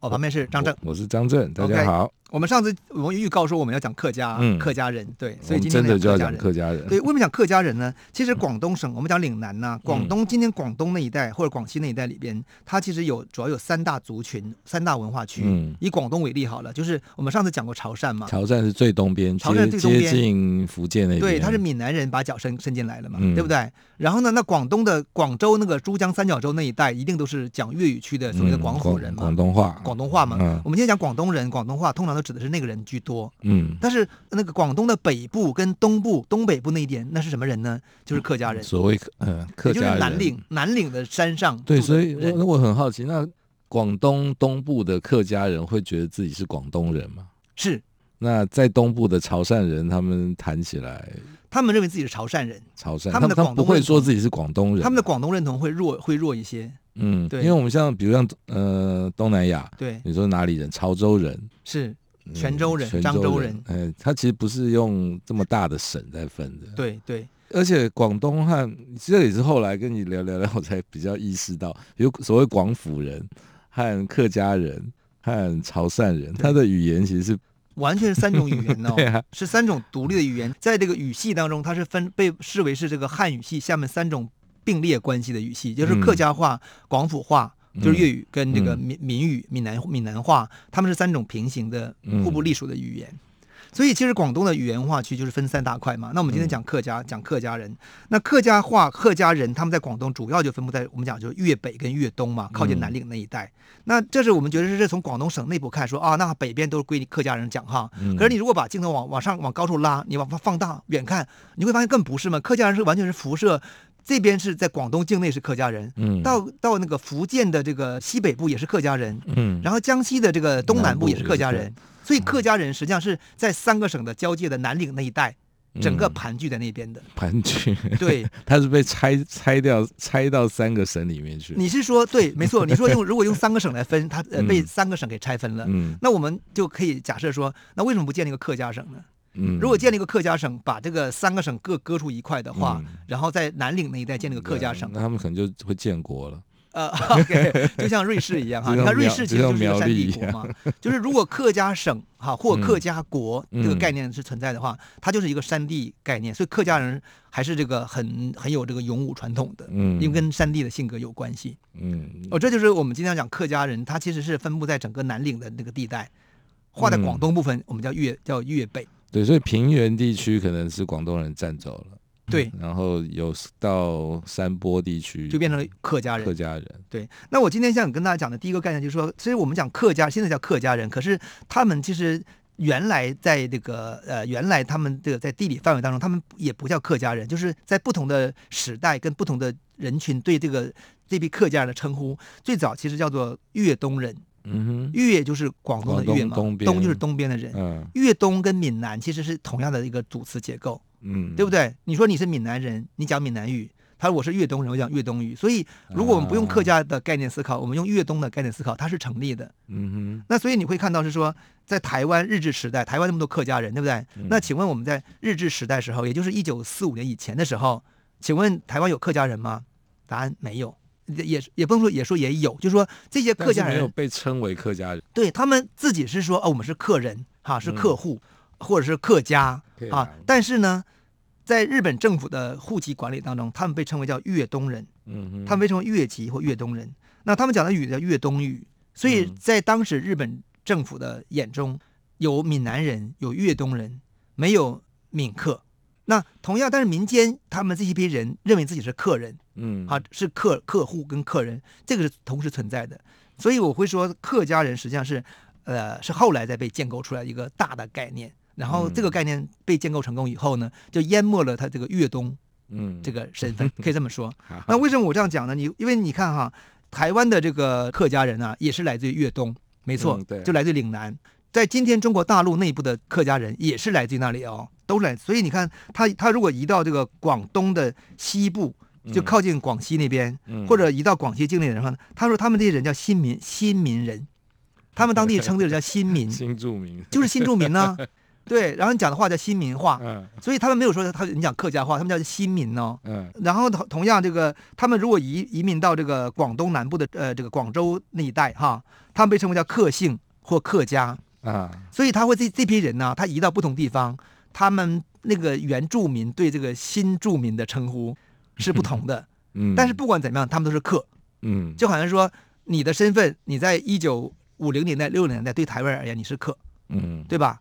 [0.00, 2.04] 我旁边是张正，我是张正，大家好。
[2.04, 2.10] Okay.
[2.30, 6.84] 我们上次我们预告说我们要讲客家，嗯、客家人，对，所以今天真的就要讲客家人。
[6.88, 7.94] 对，为什么讲客家人呢？
[8.12, 15.42] 其实广东省，我们讲岭南呐、啊，广东今天广东那一带或者广西那一带里边，它其实有主要有三大族群、三大文化区。
[15.44, 23.70] 嗯、以广东为例好了，就是我们上次讲过潮汕嘛，潮汕是最东边，潮汕最东边接近福建那边，对，他是闽南人把脚伸伸进来了嘛，嗯、对不对？
[23.98, 30.36] 然后呢，那广东的广州那个珠江三角洲那一带，一定都是讲粤语区的所谓的广府人嘛，嗯、广东话，广东话嘛。
[30.40, 37.80] 嗯、我们今天讲广东人，广东话通常都指的是那个人居多，嗯，但是那个广东的北部跟东部、东北部那一点，那是什么人呢？
[38.04, 38.60] 就是客家人。
[38.60, 41.56] 所谓呃，客家人就是南岭，南岭的山上。
[41.62, 43.24] 对，所以我我很好奇，那
[43.68, 47.28] 广东东部的客家人会觉得自己是广东人吗？
[47.54, 47.80] 是。
[48.18, 51.06] 那在东部的潮汕人，他们谈起来，
[51.50, 56.72] 他们认为自己是潮汕人，潮汕，他们的广东不会说自己是广东人，他们的广东认同会弱，会弱一些。
[56.94, 60.70] 嗯，对，因为我们像比如像呃东南亚，对，你说哪里人？
[60.70, 61.94] 潮州人是。
[62.34, 66.66] 泉州人、漳州人，哎，他其实不是用这么大的省在分的。
[66.74, 73.26] 对对，而且广东和这也是后来跟你聊聊聊，我才比较意识到，有所谓广府人
[73.68, 77.38] 和客家人和潮汕人，他的语言其实是
[77.74, 84.28] 完全是三种语言哦， 对啊，是三种独立的语言，在这个语系当中，它是分被视为是这个汉语系下面三种
[84.64, 87.52] 并列关系的语系，就是客家话、广府话。
[87.80, 93.08] 就是粤语跟这个闽闽语、闽南闽南话，他们是三种平行的、互不隶属的语言。
[93.72, 96.10] 所以其实广东的语言化区就是分三大块嘛。
[96.14, 97.76] 那我们今天讲客家，讲客家人。
[98.08, 103.52] 那客家话、客家人，他们在广东主要就分布在我们讲就是粤北跟粤东嘛，靠近南岭那一带。
[103.84, 107.90] 那这是我们觉得是从广东省内部看说啊，那北边都是归客家人讲哈。
[108.16, 111.26] 可是你如果把镜头往往上往高处拉，你往放大远看，
[111.56, 112.40] 你会发现更不是嘛。
[112.40, 113.60] 客家人是完全是辐射。
[114.06, 121.74] 这边是在广东境内是客家人，嗯，到到那个福建的这个西北部也是客家人，嗯，然后江西的这个东南部也是客家人，
[122.04, 125.34] 所以客家人实际上是在三个省的交界的南岭那一带，
[125.82, 127.02] 整个盘踞在那边的。
[127.16, 131.54] 盘踞，对， 它是被拆拆掉，拆到三个省里面去。
[131.56, 132.64] 你是说对，没错。
[132.66, 139.00] 你说用如果用三个省来分，它呃被三个省给拆分了，嗯，那我们就可以假设说，那为什么不建立一个客家省呢？
[139.36, 146.42] 嗯，如果建立一个客家省，把这个三个省各割出一块的话，嗯、然后在南岭那一带建立一个客家省，那他们可能就会建国了。
[146.72, 150.46] 呃，OK，就像瑞士一样哈， 你看瑞士其实就是一个山地国嘛，
[150.78, 166.10] 就是如果客家省哈 或客家国这个概念是存在的话，嗯、它就是一个山地概念，所以客家人还是这个很很有这个勇武传统的，嗯，因为跟山地的性格有关系，嗯，哦，这就是我们今天讲客家人，他其实是分布在整个南岭的那个地带，
[166.72, 168.86] 划在广东部分，我们叫粤叫粤北。
[169.10, 176.26] 对，所以平原地区可能是广东人占走了，对，然后有到山坡地区就变成了客家人。
[176.26, 177.08] 客家人，对。
[177.30, 181.18] 那我今天想跟大家讲的第一个概念就是说，其实我们讲客家，现在叫客家人，可是
[181.48, 182.22] 他们其实
[182.56, 190.72] 原来在这个呃，原来他们这个在地理范围当中，他们也不叫客家人，就是在不同的时代跟不同的人群对这个
[191.06, 194.14] 这批客家人的称呼，最早其实叫做粤东人。
[194.46, 197.52] 嗯哼，粤就是广东的粤嘛，东，东就是东边的人。
[197.56, 201.74] 嗯，粤东跟闽南其实是同样的一个组词结构，嗯，对不对？
[201.84, 203.68] 你说你是闽南人，你讲闽南语；
[203.98, 205.34] 他说我是粤东人，我讲粤东语。
[205.34, 209.50] 所以，如果我们不用客家的概念思考，啊、我们用粤东的概念思考，它是成立的。
[209.68, 210.24] 嗯哼。
[210.28, 211.34] 那所以你会看到是说，
[211.64, 213.94] 在台湾日治时代，台湾那么多客家人，对不对？
[214.16, 217.82] 嗯、那请问我们在日治时代时候，也就是一九四五年以前的时候，
[218.20, 219.64] 请问台湾有客家人吗？
[220.06, 220.76] 答案没有。
[221.06, 229.98] 也也不能说，也说也有，就是说这些客家人没有被称为客家人，对他们自己是说哦，我们是客人哈，是客户、嗯、或者是客家啊。
[229.98, 230.84] 啊但是呢，
[231.44, 236.94] 在日本政府的户籍管理当中，他们被称为叫粤东人，嗯哼，他们被称为粤籍或粤东人。
[237.24, 241.78] 那他们讲的语叫粤东语，所以在当时日本政府的眼中，
[242.18, 244.00] 有闽南人，有粤东人，
[244.34, 245.62] 没有闽客。
[246.06, 252.98] 那同样，但是民间他们这些批人认为自己是客人，嗯，啊，是客客户跟客人，这个是同时存在的。
[253.38, 255.22] 所以我会说，客家人实际上是，
[255.64, 258.32] 呃，是后来再被建构出来一个大的概念。
[258.54, 262.34] 然后这个概念被建构成功以后呢，就淹没了他这个粤东，
[262.70, 264.32] 嗯，这个身份， 可以这么说。
[264.66, 265.54] 那为什么我这样讲呢？
[265.54, 266.50] 你因为你看哈，
[266.90, 269.54] 台湾的这个客家人啊，也是来自于粤东。
[269.84, 271.14] 没错，嗯对就来自于岭南。
[271.56, 275.16] 在今天中国大陆内部的客家人也是来自于那里哦，都来。
[275.16, 278.74] 所以你看，他他如果移到这个广东的西部，
[279.10, 284.26] 就靠近广西那边，嗯、或者移到广西境内的话呢，他说他们这些人叫新民新民人，
[284.94, 288.06] 他们当地称这个叫新民， 新住民就是新住民呢、 啊。
[288.44, 292.98] 对，然后你讲的话叫新民话，嗯，所以他们没有说他你讲客家话，他们叫新民哦。
[293.04, 301.16] 嗯，然后同同样这个，他们如果移移民到这个广东南部的呃这个广州那一带哈，他们被称为叫客姓或客家
[301.46, 304.16] 啊，所以他会这这批人呢，他移到不同地方，
[304.52, 308.16] 他们那个原住民对这个新住民的称呼
[308.58, 311.06] 是不同的，嗯，但是不管怎么样，他们都是客，
[311.42, 312.30] 嗯，就好像说
[312.64, 316.56] 你的身份，你在一九五零年代六零年代对台湾而言你是客，
[316.88, 317.60] 嗯，对吧？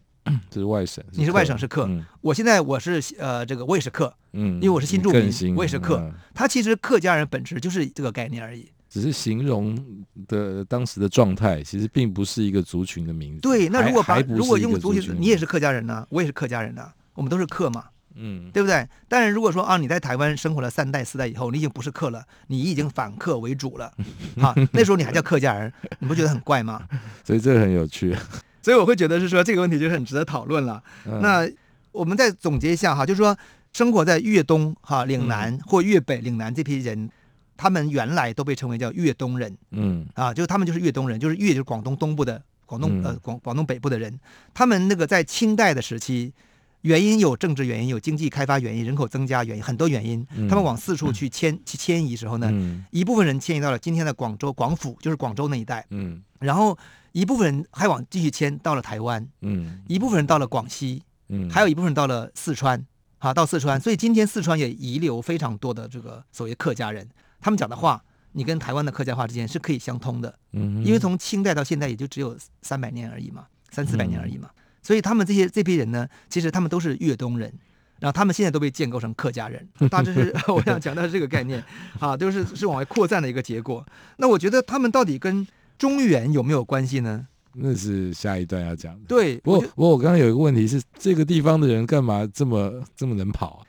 [0.49, 5.99] 这 是外省，是你是外省是客，嗯、我现在我是呃这个我也是客，嗯，因为我是新住民，我也是客。
[5.99, 9.77] 嗯、他其实客家人本质就是这个概念而已，只是形容
[10.25, 13.41] 的当时的状态，其实并不是一个族群的名字。
[13.41, 17.83] 对，那如果把如果用族群，你也是客家人呢、啊，我也是客家人呢、啊，我们都是客嘛，
[18.15, 18.87] 嗯，对不对？
[19.09, 23.91] 但是如果说啊，你在台湾生活了三代四代以后，你已经不是客了，你已经反客为主了，
[24.41, 26.87] 啊，那时候你还叫客家人，你不觉得很怪吗？
[27.25, 28.15] 所以这个很有趣。
[28.63, 30.81] 所以我会觉得是说这个问题就是很值得讨论了。
[31.05, 31.45] 嗯、那
[31.91, 33.37] 我们再总结一下哈，就是说
[33.73, 37.09] 生活在粤东哈岭南或粤北岭南这批人，
[37.57, 39.57] 他们原来都被称为叫粤东人。
[39.71, 44.19] 嗯啊，就是他们就是粤东人，就是粤就是广东东部的广东呃广广东北部的人。
[44.53, 46.33] 他们那个在清代的时期，
[46.81, 50.25] 原因有政治原因，有经济开发原因，人口增加原因，很多原因。
[50.49, 52.51] 他们往四处去迁去迁移时候呢，
[52.91, 55.85] 一部分人迁移到了今天的广州广府，就是广州那一带。
[55.89, 56.77] 嗯，然后。
[57.15, 62.85] 一部分人还往继续迁到了台湾，嗯，一部分人到了广西，嗯，还有一部分人到了四川，
[63.19, 67.07] 啊，到四川，所以今天四川也遗留非常多的这个所谓客家人，
[67.45, 74.49] 他们讲的话，你跟台湾的客家话之间是可以相通的，嗯，因为从清代到现在也就只有三百年而已嘛，三四百年而已嘛，
[74.81, 77.53] 所以他们这些这批人呢，其实他们都是粤东人，
[77.99, 81.63] 然后他们现在都被建构成客家人， 大致是 我想讲的是这个概念，
[81.99, 83.85] 啊，都是是往外扩散的一个结果。
[84.17, 85.45] 那我觉得他们到底跟
[85.77, 87.27] 中原有没有关系呢？
[87.53, 89.01] 那是下一段要讲的。
[89.07, 93.61] 对，不过不过我刚刚有一个问题是，这个地方的人干嘛这么这么能跑啊？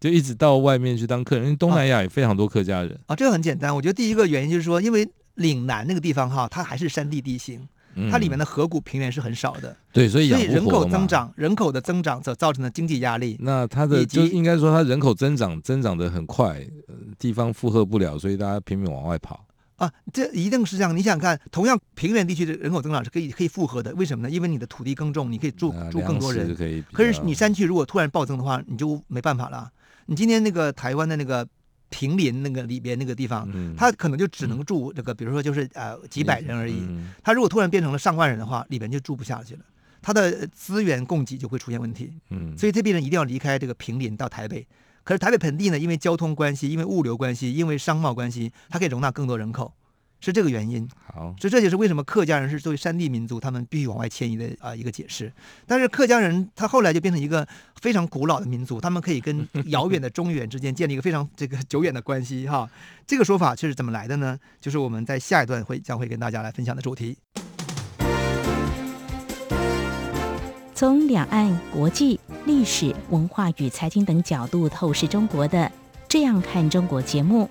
[0.00, 1.44] 就一直到外面去当客人。
[1.46, 3.14] 因为东南亚也非常多客家人啊。
[3.14, 3.74] 啊，这个很简单。
[3.74, 7.66] 我觉得第一个原因就是说，因为岭南那个地方哈，它还是山地地形，
[8.10, 9.70] 它里面的河谷平原是很少的。
[9.70, 16.66] 嗯、对，所以所以人口增长，人口的增长所造成的经济压力，那它的就应该说它人口增长增长的很快，
[17.18, 19.44] 地方负荷不了，所以大家拼命往外跑。
[19.76, 20.96] 啊，这一定是这样。
[20.96, 24.30] 你想想看，同样平原地区的人口增长是可以可以复合的，为什么呢？
[24.30, 26.52] 因为你的土地耕种，你可以住住更多人。
[26.52, 29.70] 可，可是你山区如果突然暴增的话，你就没办法了。
[30.10, 31.46] 你今天那个台湾的那个
[31.90, 36.78] 平林那个里边那个地方，嗯、它可能就只能住这个，比如说就是呃几百人而已。
[36.80, 39.60] 嗯、它如果突然变成了上万人的话，里边就住不下去了，
[40.00, 42.12] 它的资源供给就会出现问题。
[42.30, 44.66] 嗯，所以这批人一定要离开这个平林到台北。
[45.04, 49.72] 可是台北盆地呢，因为交通关系，因为物流关系，因为商贸关系，它可以容纳更多人口，
[50.20, 50.88] 是这个原因。
[51.06, 55.32] 好，所以这就是为什么客家人是作为山地民族，他们必须往外迁移的啊、呃、一个解释。
[55.66, 57.46] 但是客家人他后来就变成一个
[57.80, 62.68] 非常古老的民族，他们可以跟 遥远的中原之间建立一个非常这个久远的关系哈。
[63.06, 64.38] 这个说法是怎么来的呢？
[64.60, 67.16] 就是我们在下一段会将会跟大家来分享的主题。
[70.74, 75.58] 从两岸、国际、历史、文化与财经等角度透视中国的
[76.08, 77.50] 《这样看中国》节目，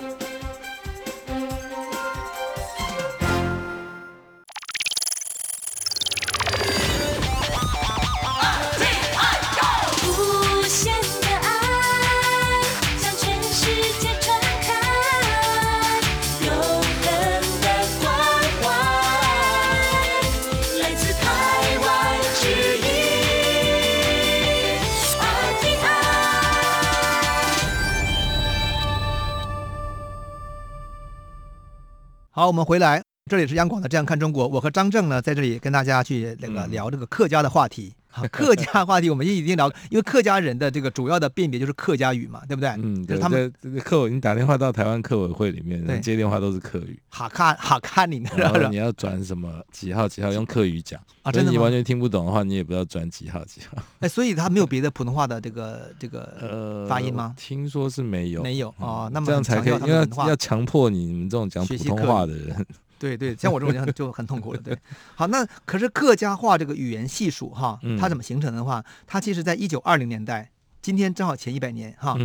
[32.51, 37.93] 我们回来这里是央广的《这样看中国》，我和张正呢在这里跟大家去那个聊这个客家的话题。
[38.11, 42.69] 好，客家话题我们已经聊，因为客家人的这个主要的辨别就是客家语嘛，对不对？
[42.71, 43.51] 嗯，就是他们
[43.83, 46.99] 客委，你打电话到台湾客委会里面，接电话都是客语。
[47.09, 51.31] 哈卡哈卡你，然后你要转什么几号几号用客语讲啊？
[51.31, 53.81] 真的，你完全听不懂的话，你也不知道转几号几号。
[53.99, 57.33] 哎，所以他没有别的普通话的这个这个呃发音吗？
[57.37, 59.09] 听说是没有，没有哦。
[59.13, 62.65] 那么这样才可以，因为要强迫你们这种讲普通话的人。
[63.01, 64.59] 对对，像我这种人就很痛苦了。
[64.61, 64.77] 对，
[65.15, 70.51] 好，那可是客家话这个语言系数哈，它怎么形成的话，它其实在一九二零年代，
[70.83, 72.15] 今天正好前一百年哈，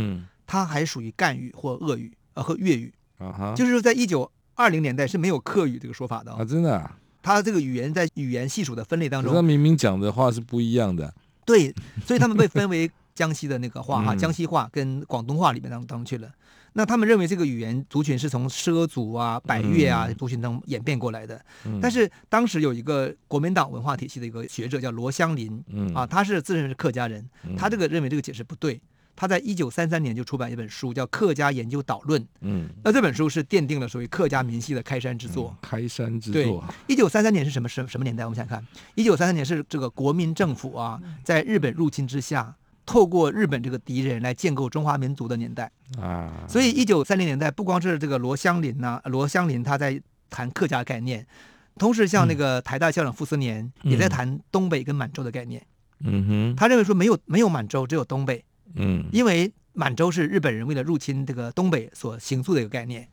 [0.45, 11.11] 它还属于赣语或鄂语呃和粤语啊哈，就是说在一九二零年代是没有客语这个说法的啊，真的啊，它这个语言在语言系数的分类当中，那明明讲的话是不一样的，
[11.43, 11.73] 对，
[12.05, 16.29] 所以他们被分为江西的那个话哈，江西话跟广东话里面当当去了。
[16.77, 28.79] 那他们认为这个语言族群是从畲族啊、百越啊族群中演变过来的，嗯、但是当时有一个国民党文化体系的一个学者叫罗香林，嗯、啊，他是自认是客家人，他这个认为这个解释不对，
[29.15, 35.49] 他在一九三三年就出版一本书叫《客家研究导论》，嗯，那这本书是奠定了属于客家民系的开山之作。
[35.49, 36.43] 嗯、开山之作。
[36.43, 38.23] 对，一九三三年是什么什什么年代？
[38.23, 42.55] 我们想看，一九三三年是这个国民政府啊，在日本入侵之下。
[42.87, 45.69] 透过日本这个敌人来建构中华民族的年代
[46.01, 51.27] 啊，所以一九三零年代不光是这个罗香林呐，罗香林他在谈客家概念，
[51.77, 55.61] 同时像那个台大校长傅斯年也在谈东北跟满洲的概念。
[55.99, 58.43] 嗯哼，他认为说没有没有满洲，只有东北。
[58.75, 63.07] 嗯，因为满洲是日本人为了入侵这个东北所形塑的一个概念。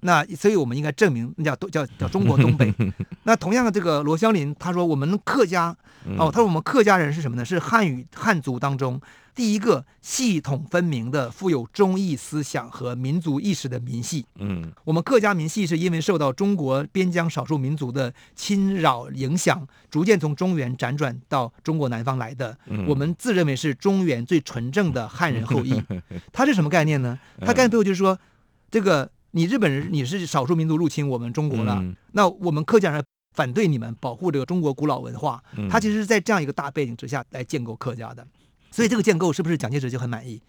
[0.00, 2.72] 那所以我们应该证明那叫叫叫中国东北。
[3.24, 5.76] 那同样的这个罗香林他说我们客家
[6.18, 7.44] 哦，他说我们客家人是什么呢？
[7.44, 9.00] 是汉语汉族当中
[9.34, 14.24] 第一个系统分明的、富有忠义思想和民族意识的民系。
[14.36, 22.56] 嗯，我们客家民系是因为受到中国边疆少数民族的侵扰影响，逐渐从中原辗转到中国南方来的。
[22.86, 25.82] 我们自认为是中原最纯正的汉人后裔。
[26.32, 27.18] 他是什么概念呢？
[27.40, 28.18] 他概念背后就是说
[28.70, 29.10] 这个。
[29.32, 33.04] 你日本人，你是少数民族入侵我们中国了，嗯、那我们客家人
[33.36, 35.42] 反对你们，保护这个中国古老文化。
[35.56, 38.26] 嗯、他其实是在这样一个大背景之下来建构客家的，
[38.70, 40.40] 所以这个建构是不是蒋介石就很满意？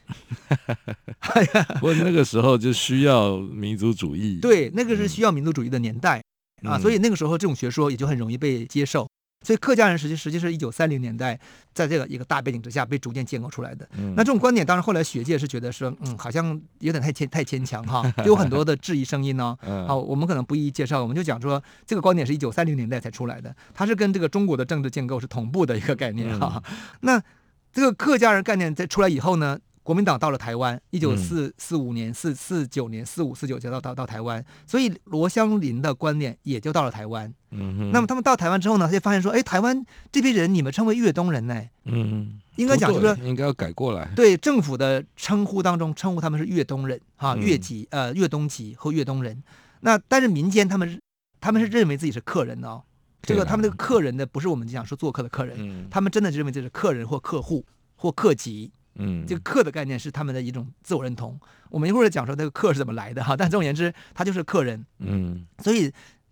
[1.75, 6.23] 不过那个时候就需要民族主义， 对，那个是需要民族主义的年代、
[6.63, 9.07] 嗯、啊，所以那个时候这种学说也就很容易被接受。
[9.41, 11.39] 所以客家人实际实际是一九三零年代，
[11.73, 13.87] 在这个一个大背景之下被逐渐建构出来的。
[13.97, 19.85] 嗯、那这种观点，当然后来学界是觉得说，嗯，好像有点太牵太牵强哈， 有很多的质疑声音呢、哦。
[19.87, 26.61] 好，我们可能不一一介绍，我们就讲说，这个观点是一九三零年代才出来的，它是跟这个中国的政治建构是同步的一个概念哈。
[26.69, 27.23] 嗯、 那
[27.71, 29.57] 这个客家人概念在出来以后呢？
[29.89, 37.33] 国民党到了台湾，一九四四五年、四四九年、四五四九就到到到台湾，所以罗香林的观念也就到了台湾。
[37.49, 41.59] 嗯哼，那么他们到台湾之后呢，他就发现说，哎，台湾这批人你们称为粤东人呢？
[41.85, 44.07] 嗯，应该讲就是应该要改过来。
[44.15, 49.41] 对政府的称呼当中称呼他们是粤东人哈，粤籍呃粤东籍和粤东人。
[49.79, 51.01] 那但是民间他们
[51.41, 52.83] 他们是认为自己是客人哦，
[53.23, 57.65] 这个他们这个客人的不是我们讲说做客的客人，他们真的认为这是客人或客户
[57.95, 58.71] 或客籍。
[58.99, 61.39] 嗯，这个客的概念是他们的一种自我认同。
[61.69, 64.85] 我们一会儿讲说这个客是怎么来的哈，但总而言之，他就是客人。
[64.99, 65.91] 嗯，所以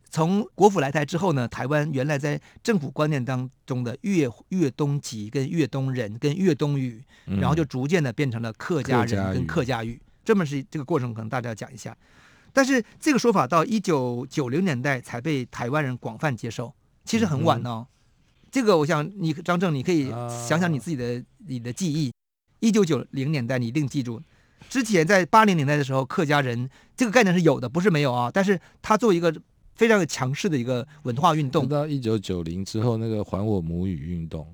[0.10, 10.02] 从国府来台之后呢，台湾原来在政府观念当中的粤粤东籍跟粤东人跟粤东语，然后就逐渐的变成了客家人跟客家语。
[10.26, 11.96] 这么是这个过程，可能大家要讲一下。
[12.52, 16.74] 但是这个说法到一九九零年代才被台湾人广泛接受，
[17.06, 17.88] 其实很晚哦。
[18.50, 20.10] 这个我想你张正，你可以
[20.48, 22.12] 想想你自己的你的记忆。
[22.60, 24.22] 一九九零年代，你一定记住，
[24.70, 28.32] 之前在八零年代的时候，客家人这个概念是有的，不是没有啊。
[28.34, 29.34] 但是它作为一个
[29.76, 34.48] 非常强势的一个文化运动，到一九九零之后，那个还我母语运动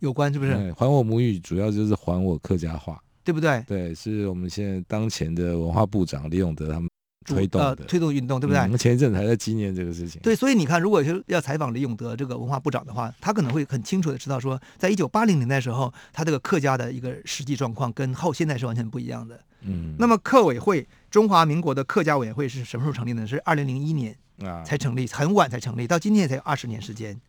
[0.00, 0.72] 有关，是不是？
[0.74, 3.64] 还我母语主要就是还我客家话，对不对？
[3.66, 6.88] 对，是我们现在当前的文化部长李永德他们。
[7.26, 8.58] 推动、呃、推动运动，对不对？
[8.60, 10.20] 我们、嗯、前一阵子还在纪念这个事情。
[10.22, 19.40] 对，所以你看，如果是要采访李永德这个文化部长的话，他可能会很清楚的知道说，在一九八零年代的时候，他这个客家的一个实际状况跟后现在是完全不一样的。
[19.62, 19.94] 嗯。
[19.98, 23.26] 那么客委会，中华民国的客家委员会是什么时候成立的？
[23.26, 27.20] 是二零零一年啊才成立，很晚才成立，到今天才有二十年时间。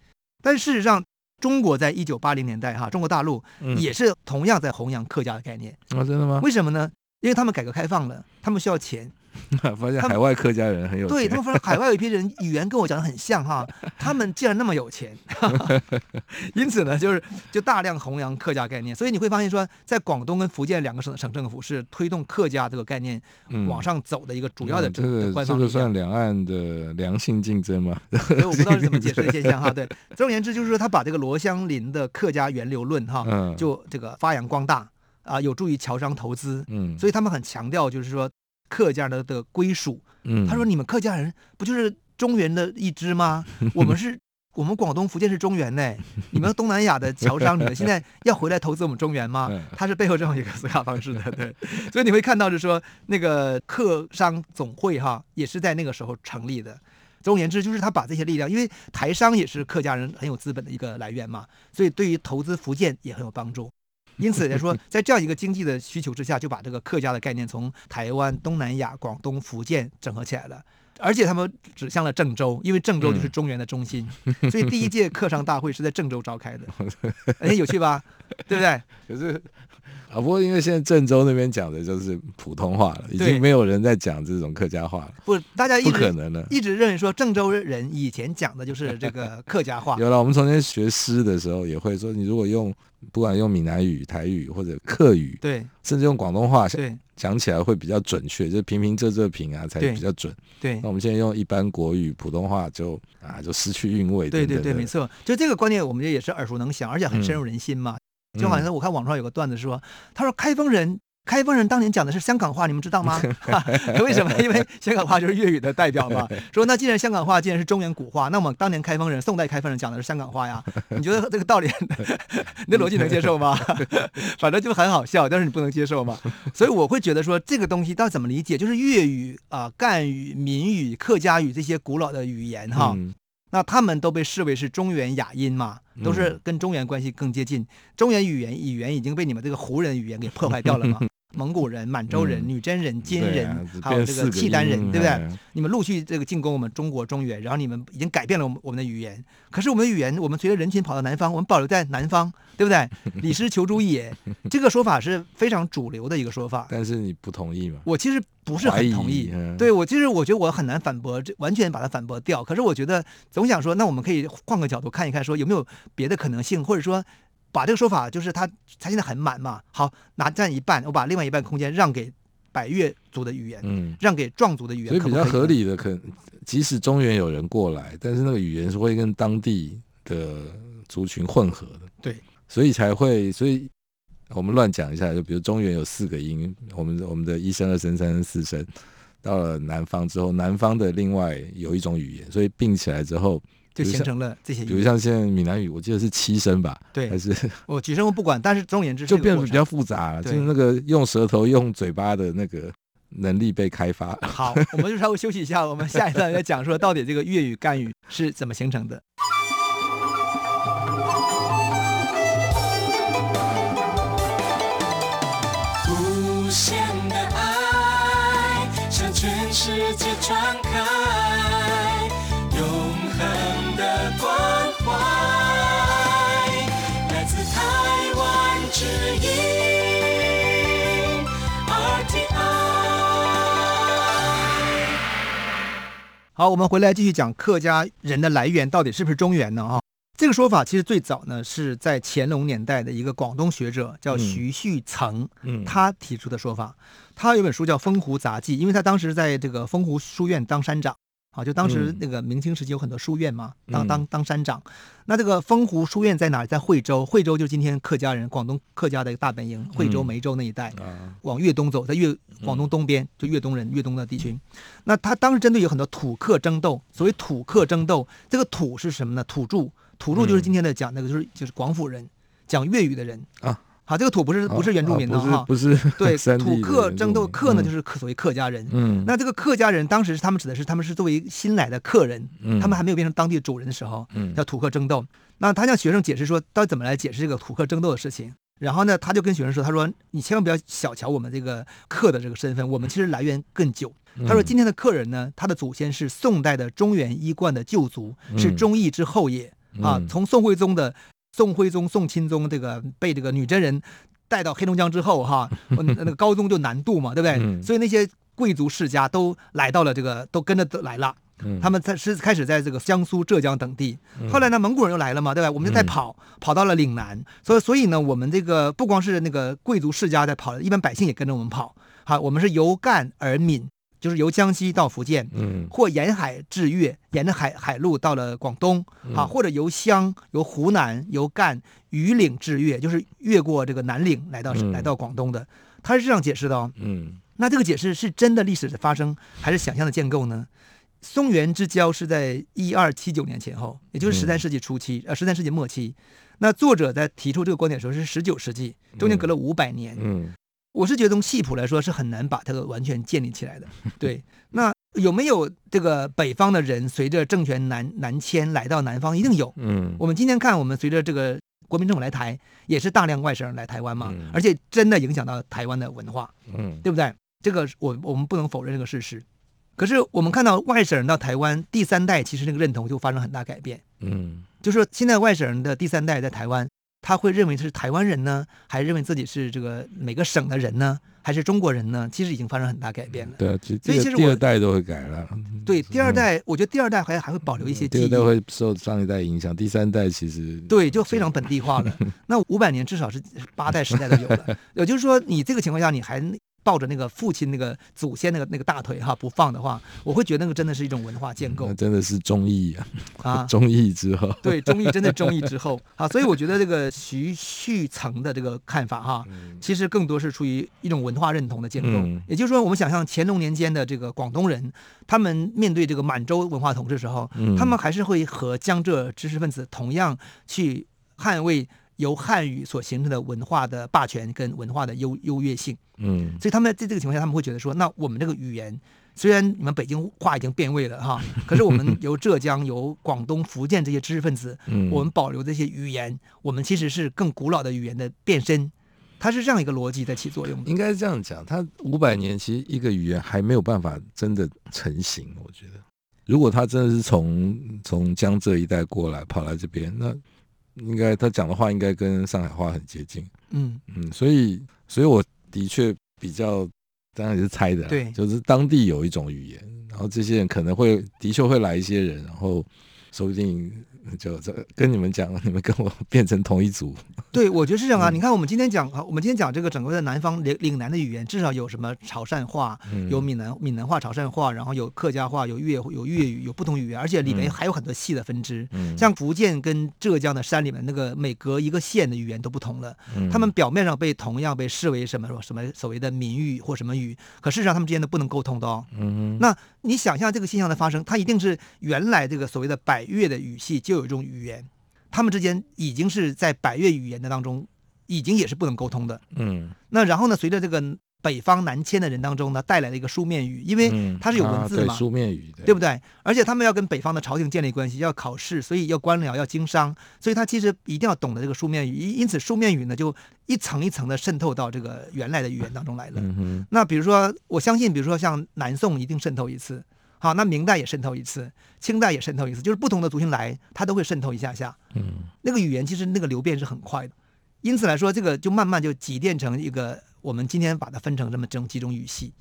[0.44, 1.04] 但事实上，
[1.42, 3.44] 中国在一九八零年代哈，中国大陆
[3.78, 5.72] 也是同样在弘扬客家的概念。
[5.72, 6.40] 啊、嗯哦，真的吗？
[6.44, 6.90] 为什么呢？
[7.22, 9.12] 因为他们改革开放了，他们需要钱。
[9.78, 13.68] 发现海外客家人很有钱，对他们发现海外有一批人语言跟我讲的很像哈，
[13.98, 15.16] 他们竟然那么有钱，
[16.56, 23.22] 因此呢，就是就大量弘扬客家概念，所以你会发现说，在广东跟福建两个省的省政府是推动客家这个概念
[23.68, 25.58] 往上走的一个主要的这个官方。
[25.58, 28.00] 这个算两岸的良性竞争吗？
[28.28, 29.70] 所以我不知道是怎么解释的 现象哈。
[29.70, 34.88] 对，总而言之就是说，他把这个罗香林的客家源流论哈，就这个发扬光大
[35.24, 36.66] 啊，有助于侨商投资。
[36.68, 38.30] 嗯，所以他们很强调就是说。
[38.68, 43.44] 客家的的归属，嗯他说：“你们客家人不就是中原的一支吗？
[43.74, 44.20] 我们是，
[44.54, 45.96] 我们广东、福建是中原呢。
[46.32, 49.50] 你们东南亚的侨商，你 们现在要回来投资我们中原吗？
[49.76, 51.56] 他是背后这样一个思考方式的，对。
[51.92, 56.80] 所以你会看到，就是说那个客商总会哈，也是在那个时候成立的。
[57.22, 63.70] 总而言之，就是他把这些力量，因为台商也是客家人很有资本的一个来源嘛，所以对于投资福建也很有帮助。”
[64.20, 70.62] 因此来说，在这样一个经济的需求之下，就把这个客家的概念从台湾、东南亚、广东、福建整合起来了，
[71.00, 74.08] 而且他们指向了郑州，因为郑州就是中原的中心，
[74.52, 76.66] 所以第一届客商大会是在郑州召开的，
[77.40, 78.04] 哎，有趣吧？
[78.48, 78.82] 对不对？
[79.08, 79.42] 可是。
[80.10, 85.14] 啊，不过因为现在郑州那边讲的就是普通话了，已经没有人在讲这种客家话了。
[85.26, 89.98] 不，大家不可能了，一直认为说郑州人以前讲的就是这个客家话。
[90.02, 92.74] 有了，我们从前学诗的时候也会说，你如果用
[93.12, 96.68] 不管用闽南语、台语或者客语，对，甚至用广东话
[97.16, 100.34] 讲起来会比较准确，就是平平仄仄平啊才比较准。
[100.62, 104.30] 对，那我们现在用一般国语、普通话就啊就失去韵味。
[104.30, 107.96] 对对对，没错，就这个观念我们也是耳熟能详，而且很深入人心嘛。
[107.96, 108.00] 嗯
[108.38, 109.82] 就好像我看网上有个段子说，
[110.14, 113.22] 他说开封人，开封人当年讲的是香港话，你们知道吗？
[114.02, 114.32] 为什么？
[114.40, 116.28] 因为香港话就是粤语的代表嘛。
[116.54, 120.64] 说那既然香港话既然是中原古话，那么当年开封人、宋代开封人讲的是香港话呀？
[120.90, 121.70] 你觉得这个道理，
[122.68, 123.58] 你的逻辑能接受吗？
[124.40, 126.18] 反正就很好笑，但是你不能接受嘛。
[126.54, 128.58] 所以我会觉得说这个东西到底怎么理解？
[128.58, 132.96] 就是粤语啊、赣语、闽语、客家语这些古老的语言哈。
[133.50, 137.62] 那他们都被视为是中原雅音嘛，都是跟中原关系更接近。
[137.62, 141.00] 嗯、中原语言语言已经被你们这个胡人语言给破坏掉了嘛？
[141.36, 145.08] 蒙古人、满洲人、嗯、女真人、金人，啊、还有这个契丹人，对不对？
[145.08, 149.24] 哎、你们陆续这个进攻我们中国中原，然后你们已经改变了我们我们的语言。
[149.52, 152.90] 可是我们的语言，我们随着人群跑到南方，我们保留在南方，对不对？
[153.22, 154.14] 李师求诸野，
[154.50, 156.66] 这个说法是非常主流的一个说法。
[156.70, 157.82] 但是你不同意吗？
[157.84, 159.30] 我其实不是很同意。
[159.34, 162.42] 嗯、对我其实我觉得我很难反驳，这完全把它反驳掉。
[162.42, 167.04] 可是我觉得总想说，那我们可以换个角度看一看，说有没有别的可能性，或者说。
[167.58, 168.46] 把这个说法，就是他
[168.80, 172.14] 他现在很满嘛，好，拿占一半，我把另外一半空间让给
[172.52, 176.00] 百越族的语言，嗯，让给壮族的语言，所以比较合理的，可能
[176.46, 180.36] 即使中原有人过来，但是那个语言是会跟当地的
[180.88, 182.16] 族群混合的，对，
[182.48, 183.68] 所以才会，所以
[184.30, 188.64] 我们乱讲一下，就比如中原有四个音，我们我们的一声、二声、三声、四声，
[189.20, 193.42] 到了南方之后，南方的另外有一种语言，所以并起来之后。
[193.84, 196.80] 就形成了这些语，比如像现在闽南语，我记得是七声吧？
[196.92, 197.36] 对，还是
[197.68, 202.72] 我举声我不管，但是总而言之就变得比较复杂了，就是那个用舌头、用嘴巴的那个
[203.10, 204.18] 能力被开发。
[204.24, 209.00] 好，我们就稍微休息一下，我们下一段再讲说到底这个粤语、赣语是怎么形成的。
[236.40, 239.64] 好，我们回来继续讲客家人的来源到底是不是中原呢？
[239.64, 239.82] 啊，
[240.16, 246.76] 这个说法其实最早呢是在乾隆年代的一个广东学者叫徐旭曾，嗯，他提出的说法。
[247.16, 250.96] 他有本书叫《丰湖杂记》，因为他当时在这个丰湖书院当山长。
[251.38, 254.60] 啊，就当时那个明清时期有很多书院嘛，当当当山长。
[255.06, 256.48] 那这个丰湖书院在哪儿？
[256.48, 257.06] 在惠州。
[257.06, 260.74] 惠州就是今天客家人、广东客家的一个大本营，惠州、梅州那一带。
[261.22, 262.12] 往粤东走，在粤
[262.44, 264.36] 广东东边，就粤东人、粤东的地区。
[264.86, 266.82] 那他当时针对有很多土客争斗。
[266.92, 269.24] 所谓土客争斗，这个土是什么呢？
[269.26, 269.70] 土著，
[270.00, 272.10] 土著就是今天的讲那个，就是就是广府人，
[272.48, 273.62] 讲粤语的人啊。
[273.90, 278.68] 好，这个土不是不是原住民的哈，不是对 土客争斗，客呢就是所谓客家人。
[278.74, 282.28] 嗯，那这个客家人当时他们指的是他们是作为新来的客人，
[282.60, 285.06] 他们还没有变成当地的主人的时候，叫土客争斗。
[285.38, 288.34] 那他向学生解释说，到底怎么来解释这个土客争斗的事情？
[288.60, 293.94] 然后呢，他就跟学生说，他说你千万不要小瞧我们这个客的这个身份，我们其实来源更久。
[294.28, 300.94] 他说今天的客人呢，他的祖先是宋代的中原衣冠的旧族，是忠义之后也啊，从宋徽宗的。
[301.38, 303.80] 宋徽宗、宋钦宗这个被这个女真人
[304.28, 307.38] 带到黑龙江之后，哈， 那个高宗就南渡嘛，对不对？
[307.40, 311.16] 嗯、所以那些贵族世家都来到了这个，都跟着都来了。
[311.46, 313.96] 嗯，他们在是开始在这个江苏、浙江等地。
[314.28, 315.52] 后来呢，蒙古人又来了嘛，对吧？
[315.52, 317.24] 我们就在跑，嗯、跑到了岭南。
[317.44, 321.76] 所以，所以呢，我们这个不光是那个贵族世家在跑，一般百姓也跟着我们跑。
[322.04, 323.70] 好，我们是由干而闽，
[324.00, 335.48] 就是由江西到福建，嗯，或沿海至粤，沿着海海路到了广东，好，或者由湘、由湖南、由赣榆岭至粤，就是越过这个南岭来到、嗯、来到广东的。
[335.82, 340.48] 他是这样解释的哦，嗯，那这个解释是真的历史的发生，还是想象的建构呢？
[341.02, 345.96] 松原之交是在一二七九年前后，也就是十三世纪初期，呃，十三世纪末期。
[346.40, 349.96] 那作者在提出这个观点的时候是十九世纪，中间隔了五百年。
[350.00, 350.34] 嗯，
[350.78, 353.68] 我是觉得从系谱来说是很难把它完全建立起来的。
[353.98, 359.18] 对，那有没有这个北方的人随着政权南南迁来到南方？
[359.18, 359.52] 一定有。
[359.58, 362.38] 嗯，我们今天看，我们随着这个国民政府来台，
[362.68, 367.12] 也是大量外省人来台湾嘛，而且真的影响到台湾的文化，嗯，对不对？
[367.44, 369.24] 这个我我们不能否认这个事实。
[369.76, 373.82] 可是我们看到外省人到台湾第三代，其实那个认同就发生很大改变。
[374.00, 376.68] 嗯，就是现在外省人的第三代在台湾，
[377.08, 382.10] 他会认为是台湾人呢，还是认为自己是这个每个省的人呢，还是中国人呢？
[382.12, 383.34] 其实已经发生很大改变了。
[383.38, 385.26] 对啊，所以其实第二代都会改了。
[385.66, 388.10] 对，第二代，我觉得第二代还还会保留一些记忆。
[388.10, 391.98] 第二代会受上一代影响，第三代其实对，就非常本地化了。
[392.28, 393.24] 那五百年至少是
[393.56, 394.58] 八代十代都有了。
[394.76, 396.22] 也就是说，你这个情况下，你还。
[396.68, 402.86] 抱着那个父亲那个祖先那个那个大腿哈不放的话，我会觉得那个真的是一种文化建构，那真的是忠义啊
[403.24, 403.44] 啊！
[403.48, 409.24] 忠义之后，对，忠义真的忠义之后啊，所以我觉得这个徐旭曾的这个看法哈，
[409.62, 411.88] 其实更多是出于一种文化认同的建构。
[411.88, 414.74] 嗯、也就是说，我们想象乾隆年间的这个广东人，
[415.08, 420.86] 他们面对这个满洲文化统治的时候，嗯、他们还是会和江浙知识分子同样去
[421.18, 421.66] 捍卫。
[421.98, 428.80] 由汉语所形成的文化的霸权跟文化的优优越性，嗯，所以他们在这个情况下，他们会觉得说，那我们这个语言
[429.16, 438.72] 虽然你们北京话已经变味了哈， 可是我们由浙江、由广东、福建这些知识分子，嗯，我们保留这些语言，我们其实是更古老的语言的变身，
[439.18, 440.70] 它是这样一个逻辑在起作用的。
[440.70, 445.82] 应该是这样讲，它五百年其实一个语言还没有办法真的成型，我觉得，
[446.28, 450.16] 如果他真的是从从江浙一带过来跑来这边，那。
[450.80, 453.80] 应该他讲的话应该跟上海话很接近，嗯。
[453.96, 456.68] 嗯，所以所以我的确比较
[457.14, 459.60] 当然也是猜的，对，就是当地有一种语言，
[459.90, 462.64] 然后这些人可能会的确会来一些人，然后
[463.12, 463.72] 说不定。
[464.18, 466.96] 就这跟你们讲，你们跟我变成同一组。
[467.30, 468.10] 对，我觉得是这样啊。
[468.10, 478.66] 嗯、你看，我们今天讲，我们今天讲这个整个的南方岭岭南的语言，至少有什么潮汕话，嗯、有闽南闽南话、潮汕话，然后有客家话，有粤有粤语，有不同语言，而且里面还有很多细的分支。
[478.72, 482.96] 嗯、像福建跟浙江的山里面，那个每隔一个县的语言都不同了。
[483.18, 488.86] 嗯、他们表面上被同样被视为什么什么所谓的闽语或什么语，可事实上他们之间都不能沟通的哦。
[488.98, 489.54] 嗯、那
[489.88, 494.64] 你想象这个现象的发生，它一定是原来这个所谓的百越的语系就有一种语言。
[495.10, 497.66] 他们之间已经是在百越语言的当中，
[498.06, 499.20] 已经也是不能沟通的。
[499.38, 500.82] 嗯，那然后呢，随着这个
[501.28, 506.02] 北方南迁的人当中呢，带来了一个书面语，因为它是有文字嘛，嗯啊、书面语对，对不对？
[506.24, 511.94] 而且他们要跟北方的朝廷建立关系，要考试，所以要官僚，要经商，所以他其实一定要懂得这个书面语。
[511.94, 513.14] 因此，书面语呢，就
[513.48, 516.22] 一层一层的渗透到这个原来的语言当中来了。
[516.22, 519.84] 嗯那比如说，我相信，比如说像南宋一定渗透一次。
[520.20, 524.76] 好，那明代也渗透一次，清代也渗透一次，就是不同的族群来，它都会渗透一下下。
[524.96, 525.04] 嗯，
[525.44, 527.14] 那个语言其实那个流变是很快的，
[527.62, 532.34] 因此来说，这个就慢慢就积淀成一个，我们今天把它分成这么这种几种语系。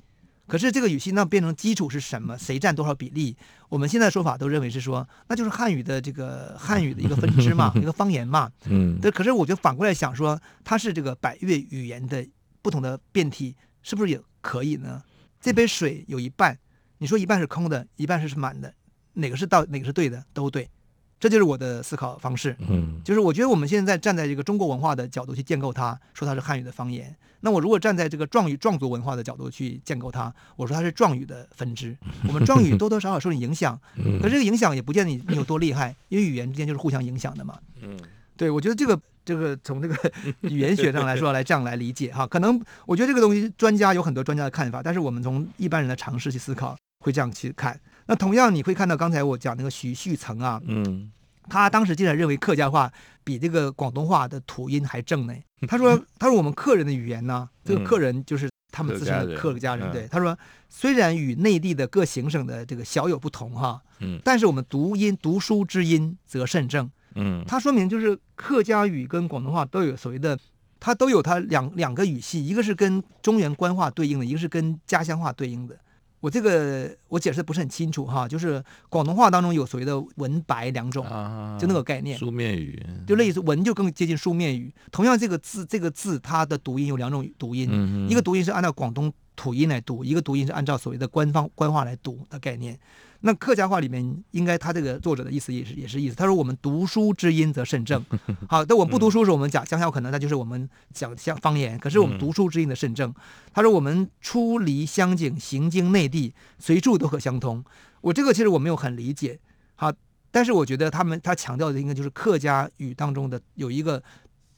[0.47, 2.37] 可是这个语系那变成基础是什么？
[2.37, 3.35] 谁占多少比例？
[3.67, 8.49] 我们现在说法都认为是说，那就是汉语的这个汉语的一个分支嘛， 一个方言嘛。
[8.65, 9.11] 嗯，对。
[9.11, 12.25] 可是我就反过来想说，它是这个百越语言的
[12.61, 15.03] 不同的变体，是不是也可以呢？
[15.41, 16.57] 这杯水有一半。
[16.99, 18.73] 你说一半是空的，一半是是满的，
[19.13, 20.69] 哪个是到哪个是对的，都对，
[21.19, 22.55] 这就是我的思考方式。
[22.69, 27.15] 嗯，就是我觉得我们现在站在这个中国文化的角度去建构它，说它是汉语的方言。
[27.41, 31.95] 那我如果站在这个壮语壮族文化的角度去建构它，我说它是壮语的分支。
[32.27, 33.79] 我们壮语多多少少受你影响，
[34.21, 37.57] 可是这个影响也不见得你你有多厉害，因为语言之间就是互相影响的嘛。
[37.81, 37.97] 嗯，
[38.35, 39.95] 对，我觉得这个这个从这个
[40.49, 46.75] 语言学上来说来这样来理解哈，可能我觉得这个东西专家有很多专家的看法，但是我们从一般人的尝试去思考。
[46.99, 51.11] 会这样去看，那同样你会看到刚才我讲那个徐旭曾啊，嗯，
[51.49, 52.91] 他当时竟然认为客家话
[53.23, 55.33] 比这个广东话的土音还正呢。
[55.67, 60.37] 他说，他说我们客人的语言呢，这个客人就是他们自身的客家人，对，他说
[60.69, 70.37] 虽然与内地的各行省的这个小有不同哈，嗯，但是我们读音读书之音则甚正，嗯，他说明就是客家语跟广东话都有所谓的，
[70.79, 75.75] 它都有它两两个语系，一个是跟中原官话对应的，一个是跟家乡话对应的。
[76.19, 84.73] 我这个我解释的不是很清楚哈，就是广东话当中有所谓的文白两种，啊，就那个概念，书面语，就类似文就更接近书面语。
[84.91, 92.79] 同样这个字这个字它的读音有两种读音，嗯、一个读音是按照广东土音来读，一个读音是按照所谓的官方官话来读的概念。
[93.21, 96.15] 那客家话里面，应该他这个作者的意思也是也是意思。
[96.15, 98.03] 他说：“我们读书之音则甚正。
[98.47, 101.77] ”好，但我们不读书时，我们讲乡下可能那就是我们讲乡方言。
[101.79, 103.13] 可是我们读书之音的甚正。
[103.53, 107.63] 他说：“我们出离乡境，行经内地，随处都可相通。”
[108.01, 109.39] 我这个其实我没有很理解。
[109.75, 109.91] 好，
[110.29, 114.01] 但是我觉得他们他强调的应该就是客家语当中的有一个，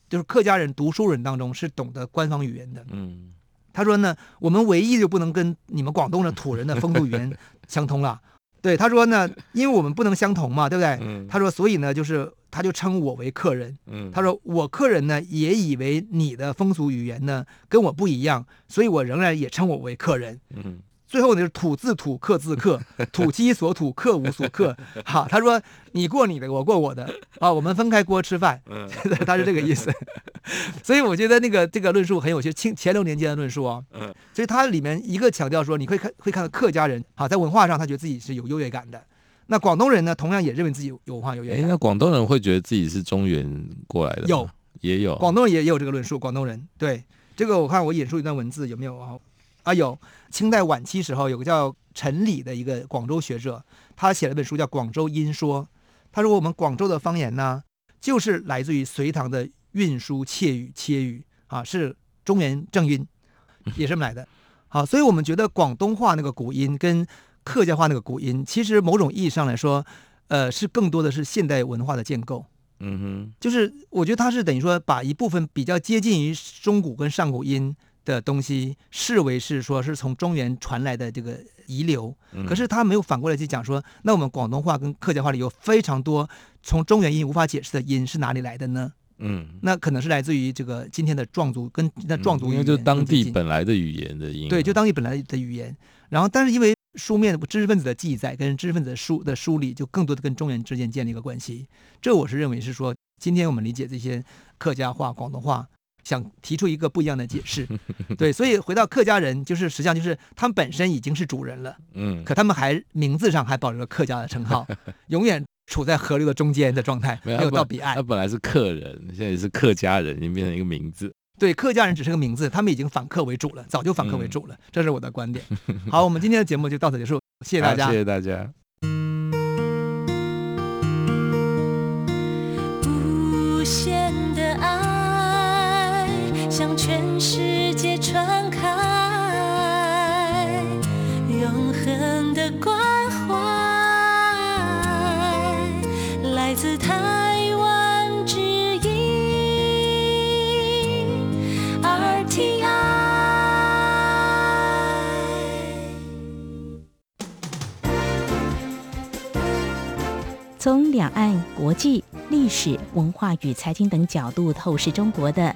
[0.10, 2.86] 就是客家人读书人当中是懂得官方语言的。
[2.92, 3.34] 嗯，
[3.72, 7.36] 他说呢，我们唯一就不能跟你们广东的土人的风土语言
[7.68, 8.20] 相通了。
[8.62, 10.98] 对，他说呢，因为我们不能相同嘛，对不对？
[11.02, 13.78] 嗯、他说，所以呢，就是他就称我为客人。
[13.88, 20.40] 嗯、他说我客人呢也以为你的风俗语言呢跟我不一样，所以我仍然也称我为客人。
[20.56, 22.80] 嗯最后呢，是土字土，客字客，
[23.12, 24.78] 土鸡所土，客无所客。
[25.04, 25.60] 好，他说
[25.94, 28.62] 你过你的，我过我的，啊，我们分开锅吃饭。
[28.70, 28.88] 嗯，
[29.26, 29.92] 他是这个意思。
[30.84, 33.84] 所以我觉得那个这个论述很有趣，清乾隆年间的论述啊。
[33.94, 39.04] 嗯，所以它里面一个强调说，你会看会看到客家人，好，在文化上他觉得自己是有优越感的。
[39.48, 41.66] 那广东人呢，同样也认为自己有文化优越感。
[41.66, 44.28] 哎，那广东人会觉得自己是中原过来的？
[44.28, 44.48] 有，
[44.82, 45.16] 也有。
[45.16, 46.20] 广东人也有这个论述。
[46.20, 47.04] 广东人对
[47.36, 49.18] 这个，我看我引述一段文字有没有啊？
[49.64, 49.98] 啊，有
[50.30, 53.64] 清代晚期时候有个叫陈礼的一个广州学者，
[53.96, 55.64] 他写了本书叫《广州音说》。
[56.12, 57.64] 他说我们广州的方言呢，
[58.00, 63.06] 就是来自于隋唐的运输窃语，切语啊，是中原正音，
[63.76, 64.28] 也是这么来的。
[64.68, 67.06] 好，所以我们觉得广东话那个古音跟
[67.44, 69.86] 客家话那个古音，其实某种意义上来说，
[70.28, 72.46] 呃，是更多的是现代文化的建构。
[72.80, 77.76] 嗯哼，就是我觉得它是等于说把一部分比较接近于中古跟上古音。
[78.10, 82.14] 的东西视为是说是从中原传来的这个遗留，
[82.48, 86.28] 可是他没有反过来去讲说，那我们广东话跟客家话里有非常多
[86.64, 88.92] 从中原音无法解释的音是哪里来的呢？
[89.20, 95.76] 嗯，那可能是来自于这个今天的壮族跟那壮族语言，因为就当地本来的语言的音，对，就当地本来的语言。
[96.08, 101.68] 然后，但是因为书面知识分子的记载跟知识分子的书的梳理，就更多的跟中原之间建立一个关系。
[102.02, 104.24] 这我是认为是说，今天我们理解这些
[104.58, 105.68] 客家话、广东话。
[106.10, 107.68] 想提出一个不一样的解 释，
[108.18, 114.66] 对，所以回到客家人，就是实际上就是他们本身已经是主人了，嗯，可他们还名字上还保留了客家的称号，
[115.10, 117.94] 永远处在河流的中间的状态，没有到彼岸。
[117.96, 121.14] 他本来是客人，现在也是客家人，已经变成一个名字。
[121.38, 125.46] 对，客家人只是个名字，他们已经反客为主了，早就反客为主了，嗯、这是我的观点。
[125.92, 128.52] 好，我们今天的节目就到此结束，谢谢大家，谢谢大家。
[132.82, 134.09] 无限的爱。
[136.60, 138.68] 向全世界传开，
[141.30, 142.78] 永恒的关
[143.10, 143.34] 怀，
[146.36, 148.92] 来自台湾之音
[151.82, 152.66] RTI。
[160.60, 165.56] 从两岸、国际、历史、文化与财经等角度透视中国的。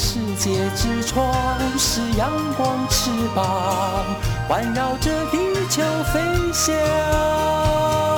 [0.00, 1.34] 世界之窗，
[1.76, 4.06] 是阳光翅膀
[4.48, 5.36] 环绕着地
[5.68, 5.82] 球
[6.12, 6.20] 飞
[6.52, 8.17] 翔。